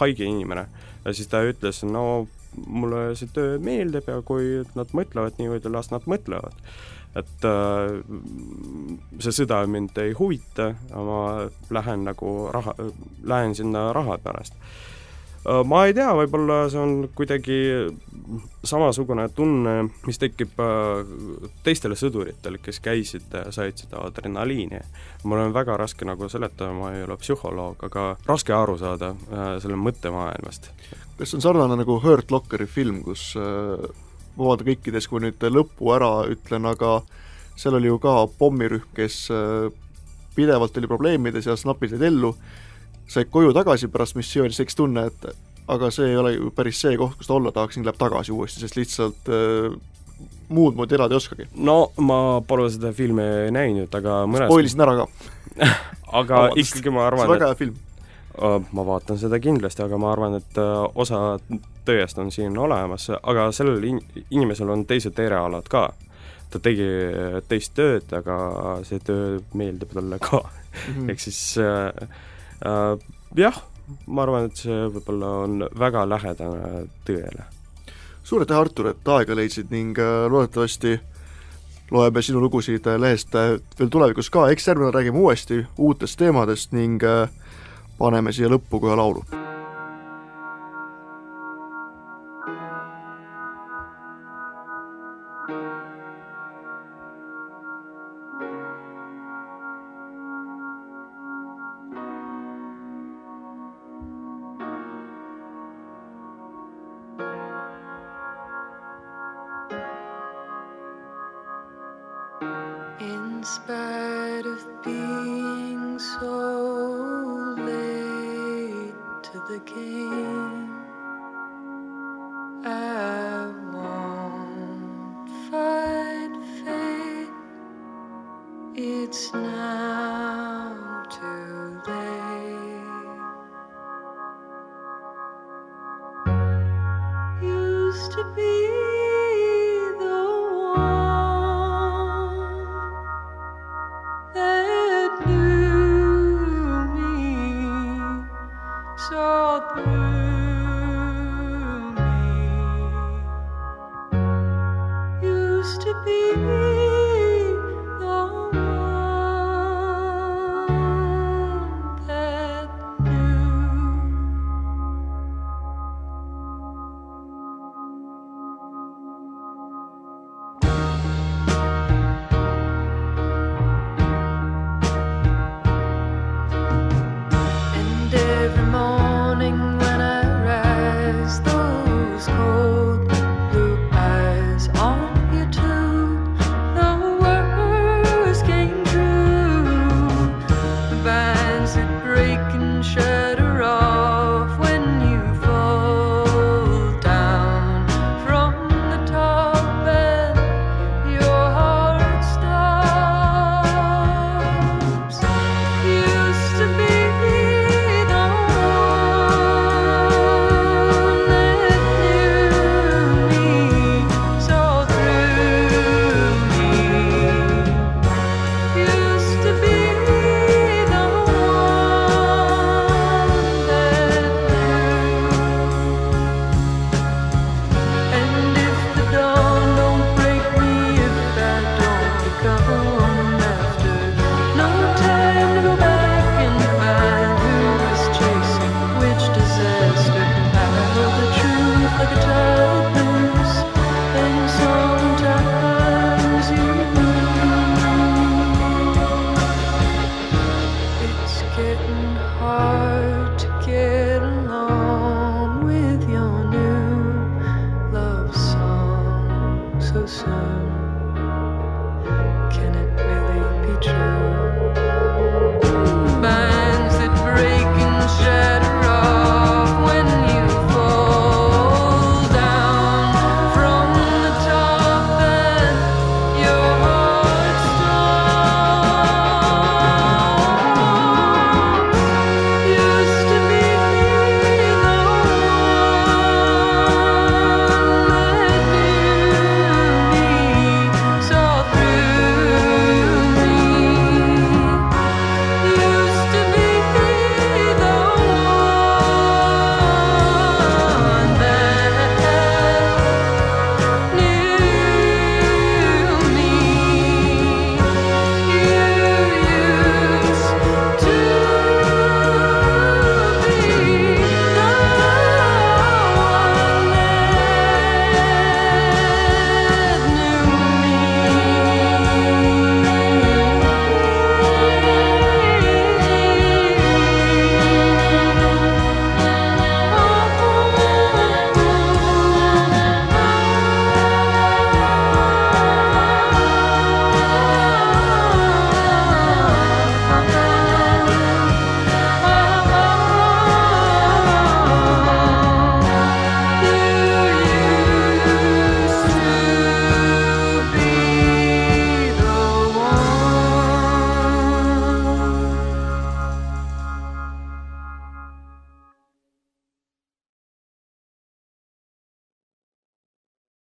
haige 0.00 0.26
inimene. 0.26 0.66
ja 1.04 1.14
siis 1.14 1.28
ta 1.30 1.42
ütles, 1.46 1.82
no 1.86 2.28
mulle 2.66 3.12
see 3.16 3.30
töö 3.32 3.58
meeldib 3.62 4.08
ja 4.10 4.20
kui 4.26 4.60
nad 4.76 4.90
mõtlevad 4.92 5.38
niimoodi, 5.38 5.70
las 5.72 5.90
nad 5.90 6.06
mõtlevad. 6.06 6.56
et 7.16 7.44
see 9.20 9.34
sõda 9.36 9.66
mind 9.68 9.98
ei 10.00 10.14
huvita, 10.16 10.72
ma 10.92 11.48
lähen 11.70 12.06
nagu 12.08 12.48
raha, 12.52 12.74
lähen 13.28 13.54
sinna 13.54 13.90
raha 13.92 14.16
pärast 14.22 14.56
ma 15.42 15.84
ei 15.88 15.94
tea, 15.96 16.10
võib-olla 16.14 16.64
see 16.70 16.78
on 16.78 17.08
kuidagi 17.18 17.58
samasugune 18.62 19.24
tunne, 19.34 19.88
mis 20.06 20.20
tekib 20.22 20.60
äh, 20.62 21.02
teistele 21.66 21.98
sõduritel, 21.98 22.60
kes 22.62 22.78
käisid, 22.84 23.34
said 23.50 23.82
seda 23.82 24.04
adrenaliini. 24.06 24.80
mul 25.24 25.42
on 25.42 25.54
väga 25.54 25.76
raske 25.76 26.06
nagu 26.06 26.28
seletada, 26.30 26.70
ma 26.72 26.92
ei 26.94 27.02
ole 27.02 27.18
psühholoog, 27.18 27.82
aga 27.90 28.12
raske 28.26 28.54
aru 28.54 28.78
saada 28.78 29.14
äh, 29.32 29.56
selle 29.62 29.80
mõttemaailmast 29.80 30.70
kas 31.22 31.30
see 31.30 31.38
on 31.38 31.44
sarnane 31.44 31.76
nagu 31.78 31.98
Hurt 32.02 32.32
Lockeri 32.34 32.66
film, 32.66 33.02
kus 33.06 33.32
äh, 33.38 33.84
vabanda 34.34 34.66
kõikides, 34.66 35.06
kui 35.06 35.22
nüüd 35.22 35.44
lõpu 35.54 35.92
ära 35.94 36.24
ütlen, 36.32 36.66
aga 36.66 37.00
seal 37.58 37.76
oli 37.78 37.90
ju 37.90 37.98
ka 38.02 38.24
pommirühm, 38.40 38.88
kes 38.96 39.26
äh, 39.30 39.68
pidevalt 40.34 40.76
oli 40.80 40.90
probleemides 40.90 41.46
ja 41.46 41.56
snapis 41.58 41.94
neid 41.94 42.08
ellu, 42.08 42.32
said 43.12 43.30
koju 43.32 43.52
tagasi 43.56 43.90
pärast 43.92 44.16
missiooni, 44.18 44.52
siis 44.52 44.64
tekkis 44.64 44.78
tunne, 44.78 45.06
et 45.10 45.26
aga 45.72 45.90
see 45.94 46.10
ei 46.10 46.18
ole 46.18 46.34
ju 46.34 46.50
päris 46.56 46.80
see 46.82 46.96
koht, 47.00 47.16
kus 47.18 47.28
ta 47.30 47.36
olla 47.36 47.52
tahaks, 47.54 47.78
ning 47.78 47.86
läheb 47.86 48.00
tagasi 48.00 48.34
uuesti, 48.34 48.62
sest 48.64 48.78
lihtsalt 48.78 49.30
äh, 49.32 49.76
muud 50.52 50.76
moodi 50.78 50.98
elada 50.98 51.14
ei 51.14 51.20
oskagi. 51.20 51.48
no 51.54 51.76
ma 52.02 52.18
pole 52.46 52.68
seda 52.72 52.92
filmi 52.96 53.24
näinud, 53.54 53.92
aga 54.00 54.22
mõnes 54.30 54.50
spoilisin 54.50 54.84
ära 54.84 55.02
ka 55.02 55.08
aga 56.20 56.44
ikkagi 56.60 56.92
ma 56.94 57.06
arvan, 57.08 57.26
et 57.26 57.36
väga 57.36 57.52
hea 57.52 57.60
film 57.64 57.80
ma 58.72 58.84
vaatan 58.88 59.18
seda 59.20 59.36
kindlasti, 59.44 59.82
aga 59.84 59.98
ma 60.00 60.12
arvan, 60.14 60.38
et 60.40 60.58
äh, 60.60 60.70
osa 61.04 61.36
tõest 61.84 62.20
on 62.22 62.30
siin 62.32 62.56
olemas, 62.58 63.10
aga 63.20 63.50
sellel 63.52 63.84
in-, 63.90 64.00
inimesel 64.30 64.70
on 64.72 64.86
teised 64.88 65.18
erialad 65.20 65.68
ka. 65.68 65.90
ta 66.52 66.60
tegi 66.60 66.84
teist 67.48 67.72
tööd, 67.76 68.10
aga 68.12 68.34
see 68.84 69.00
töö 69.00 69.38
meeldib 69.56 69.94
talle 69.96 70.18
ka 70.20 70.42
mm 70.42 70.96
-hmm. 70.96 71.10
ehk 71.10 71.20
siis 71.20 71.58
äh, 71.58 72.08
jah, 73.36 73.62
ma 74.06 74.22
arvan, 74.22 74.46
et 74.48 74.62
see 74.64 74.84
võib-olla 74.94 75.30
on 75.46 75.64
väga 75.78 76.04
lähedane 76.08 76.84
tõele. 77.08 77.46
suur 78.22 78.44
aitäh, 78.44 78.58
Artur, 78.58 78.92
et 78.92 79.08
aega 79.08 79.34
leidsid 79.34 79.72
ning 79.74 79.98
loodetavasti 79.98 81.00
loeme 81.92 82.22
sinu 82.22 82.40
lugusid 82.40 82.86
lehest 82.98 83.34
veel 83.34 83.90
tulevikus 83.92 84.30
ka, 84.32 84.48
eks 84.50 84.68
järgmine 84.68 84.92
räägime 84.94 85.18
uuesti 85.18 85.64
uutest 85.78 86.18
teemadest 86.18 86.72
ning 86.72 87.04
äh, 87.04 87.28
paneme 87.98 88.32
siia 88.32 88.48
lõppu 88.52 88.80
kohe 88.80 88.96
laulu 88.96 89.51
in 113.42 113.46
spite 113.46 114.46
of 114.46 114.84
being 114.84 115.98
so 115.98 117.56
late 117.58 118.94
to 119.20 119.36
the 119.48 119.58
game. 119.66 120.21
To 155.78 155.94
be 156.04 156.71